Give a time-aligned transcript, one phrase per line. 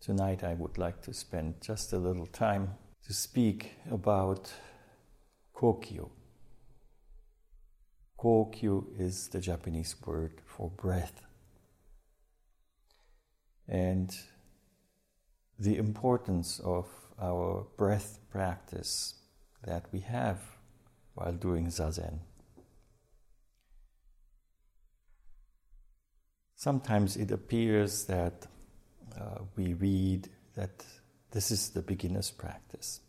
[0.00, 2.74] Tonight, I would like to spend just a little time
[3.06, 4.52] to speak about
[5.54, 6.10] Kokyu.
[8.18, 11.22] Kokyu is the Japanese word for breath.
[13.68, 14.12] And
[15.56, 16.86] the importance of
[17.20, 19.14] our breath practice
[19.64, 20.40] that we have
[21.14, 22.18] while doing zazen.
[26.54, 28.46] Sometimes it appears that
[29.20, 30.84] uh, we read that
[31.32, 33.00] this is the beginner's practice.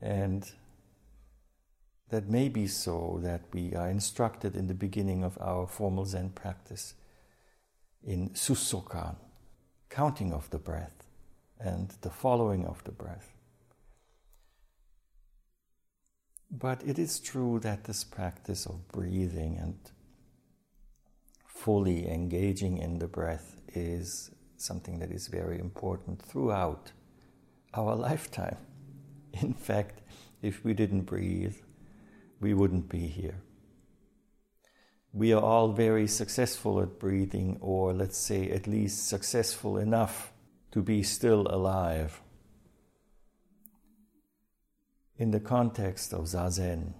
[0.00, 0.46] And
[2.10, 6.30] that may be so that we are instructed in the beginning of our formal Zen
[6.30, 6.94] practice
[8.02, 9.16] in Susokan,
[9.88, 11.04] counting of the breath
[11.58, 13.33] and the following of the breath.
[16.56, 19.74] But it is true that this practice of breathing and
[21.48, 26.92] fully engaging in the breath is something that is very important throughout
[27.74, 28.58] our lifetime.
[29.32, 30.02] In fact,
[30.42, 31.56] if we didn't breathe,
[32.40, 33.40] we wouldn't be here.
[35.12, 40.32] We are all very successful at breathing, or let's say at least successful enough
[40.70, 42.20] to be still alive.
[45.16, 46.94] In the context of Zazen,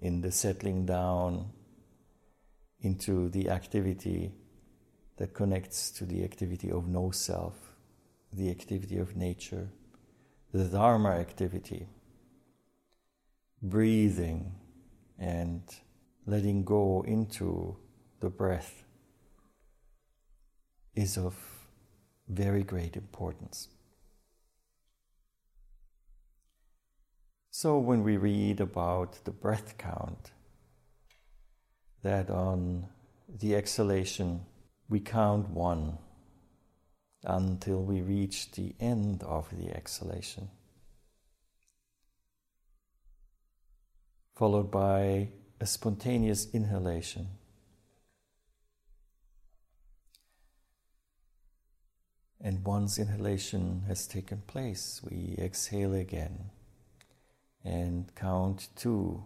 [0.00, 1.50] in the settling down
[2.80, 4.32] into the activity
[5.16, 7.72] that connects to the activity of no self,
[8.32, 9.68] the activity of nature,
[10.52, 11.88] the Dharma activity,
[13.60, 14.54] breathing
[15.18, 15.62] and
[16.26, 17.76] letting go into
[18.20, 18.84] the breath
[20.94, 21.34] is of
[22.28, 23.68] very great importance.
[27.58, 30.32] So, when we read about the breath count,
[32.02, 32.88] that on
[33.26, 34.44] the exhalation
[34.90, 35.96] we count one
[37.24, 40.50] until we reach the end of the exhalation,
[44.34, 47.26] followed by a spontaneous inhalation.
[52.38, 56.50] And once inhalation has taken place, we exhale again
[57.66, 59.24] and count two.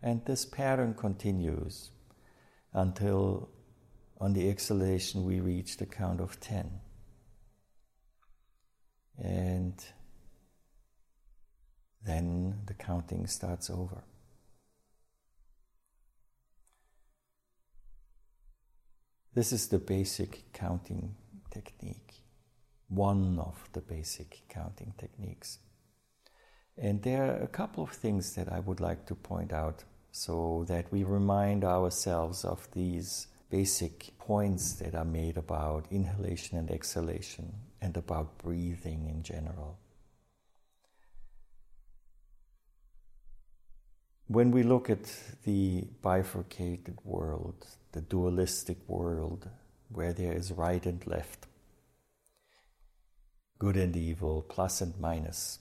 [0.00, 1.90] And this pattern continues
[2.72, 3.50] until
[4.20, 6.70] on the exhalation we reach the count of 10.
[9.18, 9.74] And
[12.04, 14.04] then the counting starts over.
[19.34, 21.16] This is the basic counting
[21.50, 22.22] technique,
[22.88, 25.58] one of the basic counting techniques.
[26.82, 30.64] And there are a couple of things that I would like to point out so
[30.66, 37.54] that we remind ourselves of these basic points that are made about inhalation and exhalation
[37.80, 39.78] and about breathing in general.
[44.26, 45.04] When we look at
[45.44, 49.48] the bifurcated world, the dualistic world,
[49.88, 51.46] where there is right and left,
[53.60, 55.60] good and evil, plus and minus,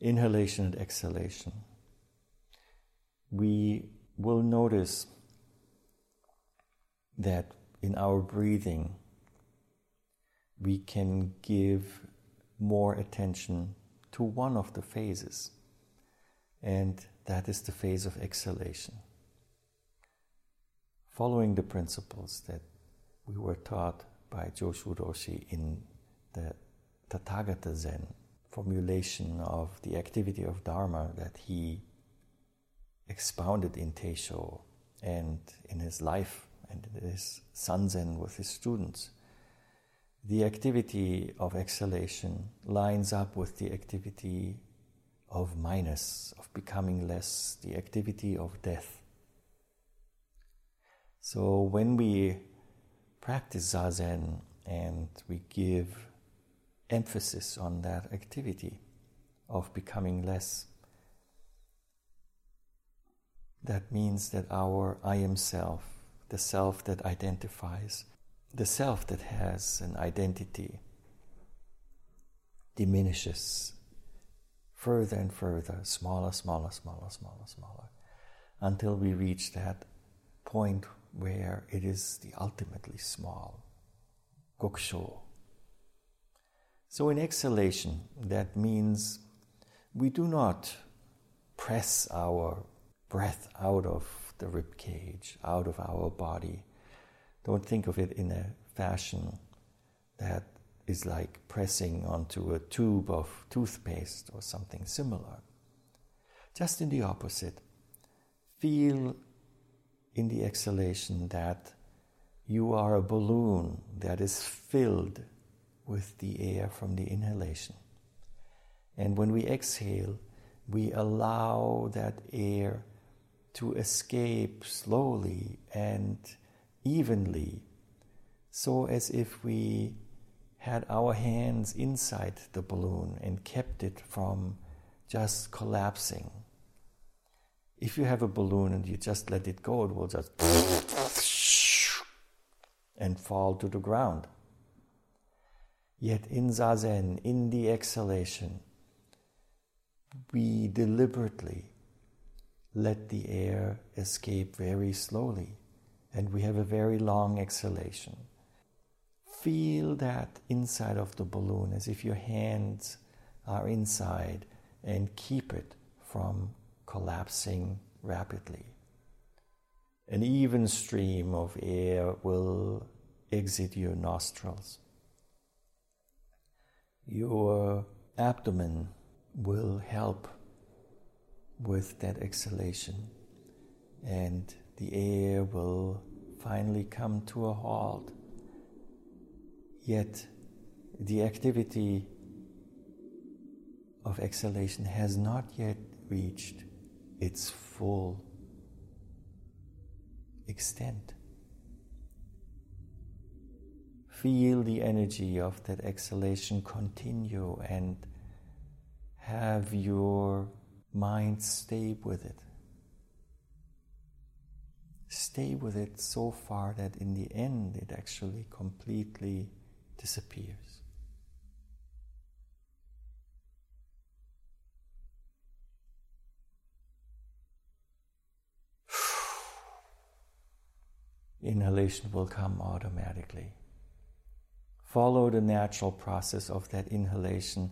[0.00, 1.52] inhalation and exhalation,
[3.30, 3.84] we
[4.16, 5.06] will notice
[7.18, 7.52] that
[7.82, 8.94] in our breathing
[10.60, 12.00] we can give
[12.58, 13.74] more attention
[14.12, 15.50] to one of the phases,
[16.62, 18.94] and that is the phase of exhalation.
[21.10, 22.62] Following the principles that
[23.26, 25.82] we were taught by Joshu Roshi in
[26.32, 26.54] the
[27.08, 28.06] Tathagata Zen
[28.50, 31.82] formulation of the activity of Dharma that he
[33.08, 34.60] expounded in Teisho
[35.02, 35.38] and
[35.68, 39.10] in his life and in his sanzen with his students,
[40.24, 44.56] the activity of exhalation lines up with the activity
[45.30, 49.00] of minus, of becoming less, the activity of death.
[51.20, 52.36] So when we
[53.20, 56.09] practice zazen and we give
[56.90, 58.80] emphasis on that activity
[59.48, 60.66] of becoming less,
[63.62, 66.00] that means that our I am self
[66.30, 68.04] the self that identifies,
[68.54, 70.80] the self that has an identity,
[72.76, 73.72] diminishes
[74.74, 77.88] further and further, smaller, smaller, smaller, smaller, smaller,
[78.60, 79.84] until we reach that
[80.44, 83.62] point where it is the ultimately small,
[84.58, 85.18] gokusho.
[86.92, 89.20] So in exhalation, that means
[89.94, 90.74] we do not
[91.56, 92.66] press our
[93.08, 94.04] breath out of
[94.38, 96.64] the rib cage, out of our body.
[97.44, 99.38] Don't think of it in a fashion
[100.18, 100.42] that
[100.88, 105.42] is like pressing onto a tube of toothpaste or something similar.
[106.56, 107.60] Just in the opposite.
[108.58, 109.14] Feel
[110.16, 111.72] in the exhalation that
[112.48, 115.20] you are a balloon that is filled
[115.90, 117.74] with the air from the inhalation.
[118.96, 120.18] And when we exhale,
[120.68, 122.84] we allow that air
[123.54, 126.16] to escape slowly and
[126.84, 127.62] evenly,
[128.50, 129.96] so as if we
[130.58, 134.58] had our hands inside the balloon and kept it from
[135.08, 136.30] just collapsing.
[137.78, 140.30] If you have a balloon and you just let it go, it will just
[142.96, 144.28] and fall to the ground.
[146.00, 148.60] Yet in Zazen, in the exhalation,
[150.32, 151.66] we deliberately
[152.74, 155.58] let the air escape very slowly
[156.14, 158.16] and we have a very long exhalation.
[159.42, 162.96] Feel that inside of the balloon as if your hands
[163.46, 164.46] are inside
[164.82, 166.50] and keep it from
[166.86, 168.64] collapsing rapidly.
[170.08, 172.86] An even stream of air will
[173.30, 174.78] exit your nostrils.
[177.12, 177.86] Your
[178.16, 178.88] abdomen
[179.34, 180.28] will help
[181.58, 183.08] with that exhalation,
[184.06, 186.04] and the air will
[186.40, 188.12] finally come to a halt.
[189.82, 190.24] Yet,
[191.00, 192.06] the activity
[194.04, 195.78] of exhalation has not yet
[196.08, 196.62] reached
[197.18, 198.24] its full
[200.46, 201.14] extent.
[204.20, 207.96] Feel the energy of that exhalation continue and
[209.16, 210.46] have your
[210.92, 212.38] mind stay with it.
[215.08, 219.48] Stay with it so far that in the end it actually completely
[219.96, 220.82] disappears.
[231.42, 233.54] Inhalation will come automatically.
[234.90, 237.70] Follow the natural process of that inhalation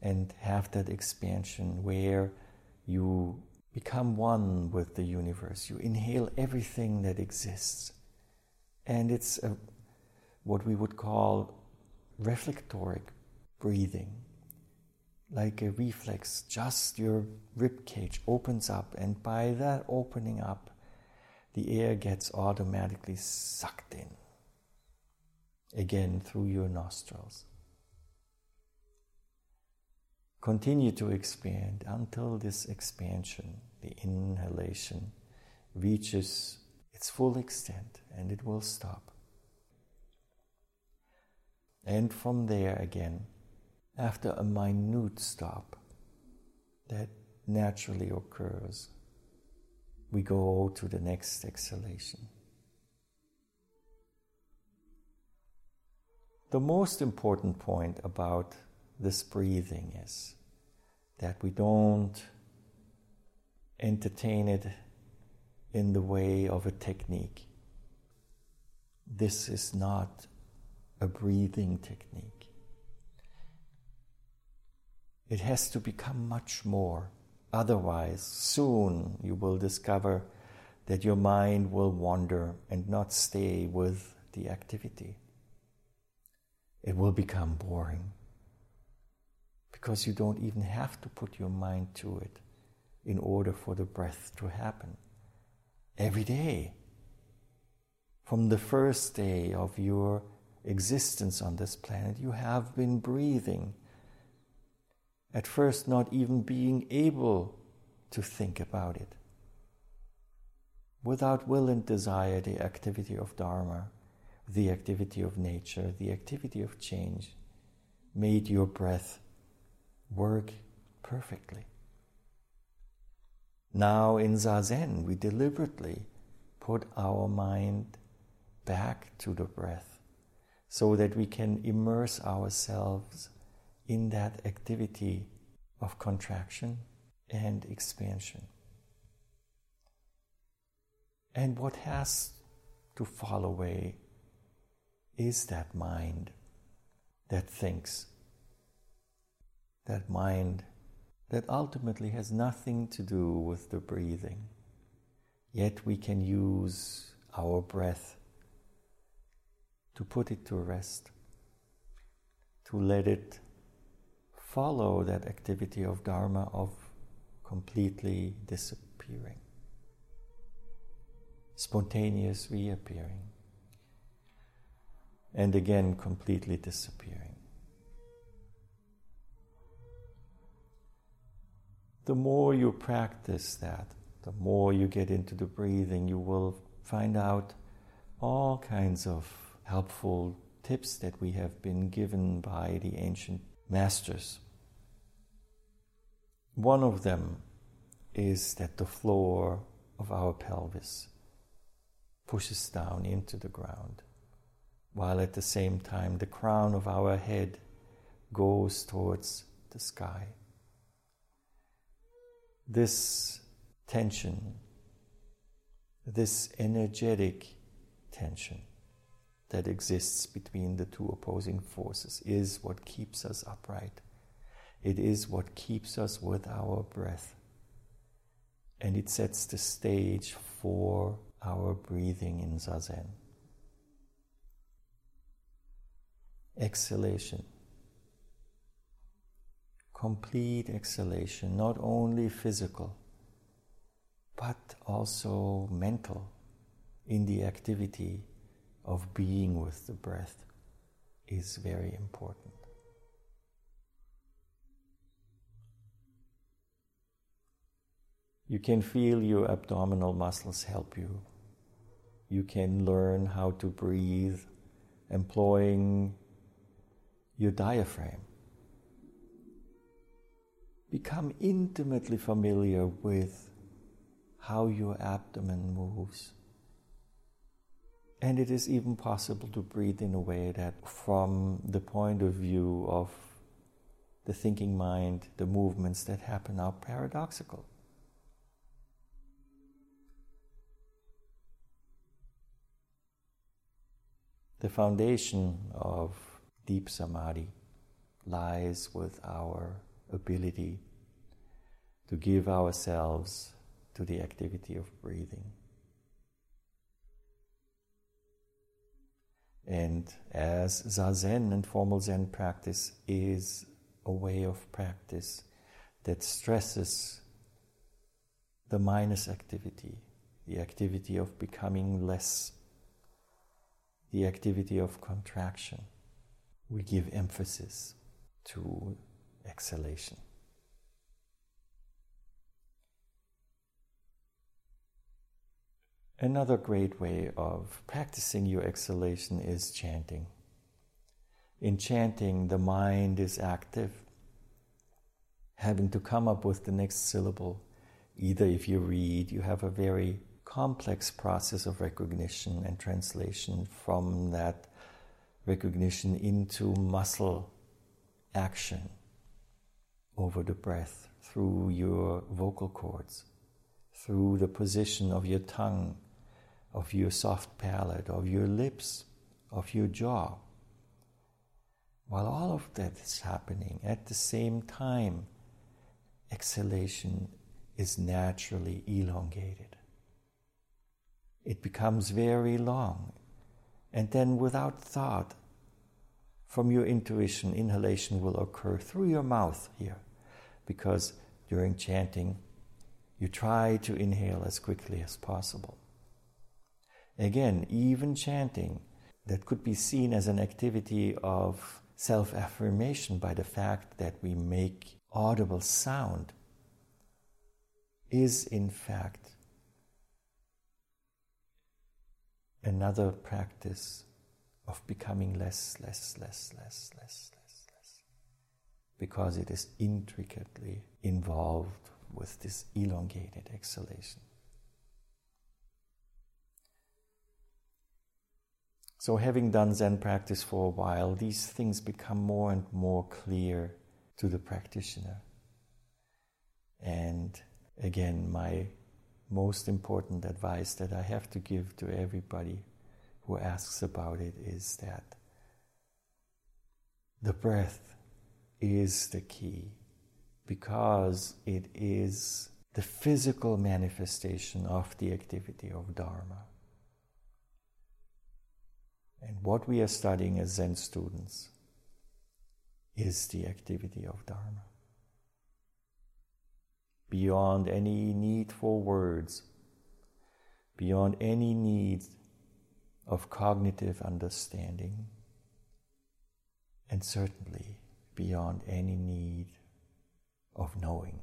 [0.00, 2.32] and have that expansion where
[2.86, 3.42] you
[3.74, 5.68] become one with the universe.
[5.68, 7.92] You inhale everything that exists.
[8.86, 9.58] And it's a,
[10.44, 11.52] what we would call
[12.18, 13.08] reflectoric
[13.60, 14.14] breathing,
[15.30, 16.44] like a reflex.
[16.48, 17.26] Just your
[17.56, 20.70] rib cage opens up, and by that opening up,
[21.52, 24.08] the air gets automatically sucked in
[25.76, 27.44] again through your nostrils.
[30.40, 35.12] Continue to expand until this expansion, the inhalation,
[35.74, 36.58] reaches
[36.92, 39.10] its full extent and it will stop.
[41.86, 43.26] And from there again,
[43.96, 45.76] after a minute stop
[46.88, 47.08] that
[47.46, 48.88] naturally occurs,
[50.10, 52.28] we go to the next exhalation.
[56.54, 58.54] The most important point about
[59.00, 60.36] this breathing is
[61.18, 62.14] that we don't
[63.80, 64.64] entertain it
[65.72, 67.48] in the way of a technique.
[69.04, 70.28] This is not
[71.00, 72.46] a breathing technique.
[75.28, 77.10] It has to become much more.
[77.52, 80.22] Otherwise, soon you will discover
[80.86, 85.16] that your mind will wander and not stay with the activity.
[86.84, 88.12] It will become boring
[89.72, 92.40] because you don't even have to put your mind to it
[93.06, 94.96] in order for the breath to happen.
[95.96, 96.74] Every day,
[98.24, 100.22] from the first day of your
[100.64, 103.74] existence on this planet, you have been breathing.
[105.32, 107.58] At first, not even being able
[108.10, 109.14] to think about it.
[111.02, 113.90] Without will and desire, the activity of Dharma,
[114.48, 117.36] the activity of nature, the activity of change
[118.14, 119.20] made your breath
[120.14, 120.52] work
[121.02, 121.66] perfectly.
[123.72, 126.06] Now in Zazen, we deliberately
[126.60, 127.98] put our mind
[128.64, 130.00] back to the breath
[130.68, 133.30] so that we can immerse ourselves
[133.86, 135.26] in that activity
[135.80, 136.78] of contraction
[137.30, 138.46] and expansion.
[141.34, 142.32] And what has
[142.96, 143.96] to fall away
[145.16, 146.30] is that mind
[147.28, 148.06] that thinks
[149.86, 150.64] that mind
[151.30, 154.48] that ultimately has nothing to do with the breathing.
[155.52, 158.16] Yet we can use our breath
[159.94, 161.10] to put it to rest,
[162.66, 163.38] to let it
[164.36, 166.70] follow that activity of Dharma of
[167.44, 169.40] completely disappearing,
[171.56, 173.33] spontaneous reappearing,
[175.34, 177.34] and again completely disappearing.
[182.04, 183.88] The more you practice that,
[184.22, 187.54] the more you get into the breathing, you will find out
[188.20, 189.26] all kinds of
[189.64, 194.38] helpful tips that we have been given by the ancient masters.
[196.54, 197.38] One of them
[198.14, 199.64] is that the floor
[199.98, 201.08] of our pelvis
[202.26, 204.02] pushes down into the ground,
[204.94, 207.58] while at the same time the crown of our head
[208.32, 210.28] goes towards the sky.
[212.66, 213.40] This
[213.86, 214.54] tension,
[216.06, 217.46] this energetic
[218.10, 218.62] tension
[219.50, 224.00] that exists between the two opposing forces is what keeps us upright.
[224.82, 227.34] It is what keeps us with our breath.
[228.80, 233.06] And it sets the stage for our breathing in Zazen.
[236.58, 237.44] Exhalation.
[239.92, 242.96] Complete exhalation, not only physical,
[244.36, 246.30] but also mental
[247.06, 248.22] in the activity
[248.84, 250.44] of being with the breath
[251.26, 252.54] is very important.
[258.46, 261.22] You can feel your abdominal muscles help you.
[262.28, 264.38] You can learn how to breathe
[265.10, 266.14] employing
[267.36, 268.20] your diaphragm.
[270.90, 273.50] Become intimately familiar with
[274.38, 276.32] how your abdomen moves.
[278.22, 282.34] And it is even possible to breathe in a way that, from the point of
[282.34, 283.10] view of
[284.24, 287.66] the thinking mind, the movements that happen are paradoxical.
[294.60, 296.33] The foundation of
[296.66, 297.52] deep samadhi
[298.26, 299.76] lies with our
[300.12, 300.80] ability
[302.08, 303.52] to give ourselves
[303.94, 305.44] to the activity of breathing.
[309.66, 313.64] And as Zazen and formal Zen practice is
[314.04, 315.42] a way of practice
[316.04, 317.22] that stresses
[318.68, 319.98] the minus activity,
[320.46, 322.52] the activity of becoming less,
[324.12, 325.82] the activity of contraction,
[326.68, 327.94] we give emphasis
[328.44, 328.96] to
[329.46, 330.16] exhalation.
[336.20, 340.26] Another great way of practicing your exhalation is chanting.
[341.60, 343.90] In chanting, the mind is active,
[345.56, 347.62] having to come up with the next syllable.
[348.16, 354.30] Either if you read, you have a very complex process of recognition and translation from
[354.30, 354.68] that
[355.46, 357.52] recognition into muscle
[358.34, 358.88] action
[360.16, 363.24] over the breath through your vocal cords,
[363.92, 365.96] through the position of your tongue
[366.74, 369.04] of your soft palate, of your lips,
[369.52, 370.34] of your jaw.
[372.08, 375.26] While all of that is happening at the same time,
[376.32, 377.28] exhalation
[377.76, 379.76] is naturally elongated.
[381.44, 383.12] It becomes very long,
[383.94, 385.34] and then without thought,
[386.48, 389.98] from your intuition, inhalation will occur through your mouth here,
[390.66, 391.12] because
[391.48, 392.36] during chanting,
[393.20, 395.78] you try to inhale as quickly as possible.
[397.18, 398.80] Again, even chanting
[399.26, 404.34] that could be seen as an activity of self affirmation by the fact that we
[404.34, 406.32] make audible sound
[408.10, 409.33] is in fact
[412.66, 414.04] another practice
[414.66, 418.00] of becoming less, less, less, less, less, less, less,
[418.98, 424.22] because it is intricately involved with this elongated exhalation.
[428.98, 433.76] So, having done Zen practice for a while, these things become more and more clear
[434.16, 435.20] to the practitioner.
[436.80, 437.38] And
[437.82, 438.68] again, my
[439.30, 442.58] most important advice that I have to give to everybody
[443.26, 445.14] who asks about it is that
[447.22, 447.94] the breath
[448.60, 449.72] is the key
[450.46, 456.44] because it is the physical manifestation of the activity of Dharma.
[459.22, 461.48] And what we are studying as Zen students
[462.96, 464.64] is the activity of Dharma.
[467.14, 469.42] Beyond any need for words,
[470.76, 472.02] beyond any need
[473.06, 475.06] of cognitive understanding,
[476.90, 477.78] and certainly
[478.16, 479.46] beyond any need
[480.56, 481.22] of knowing.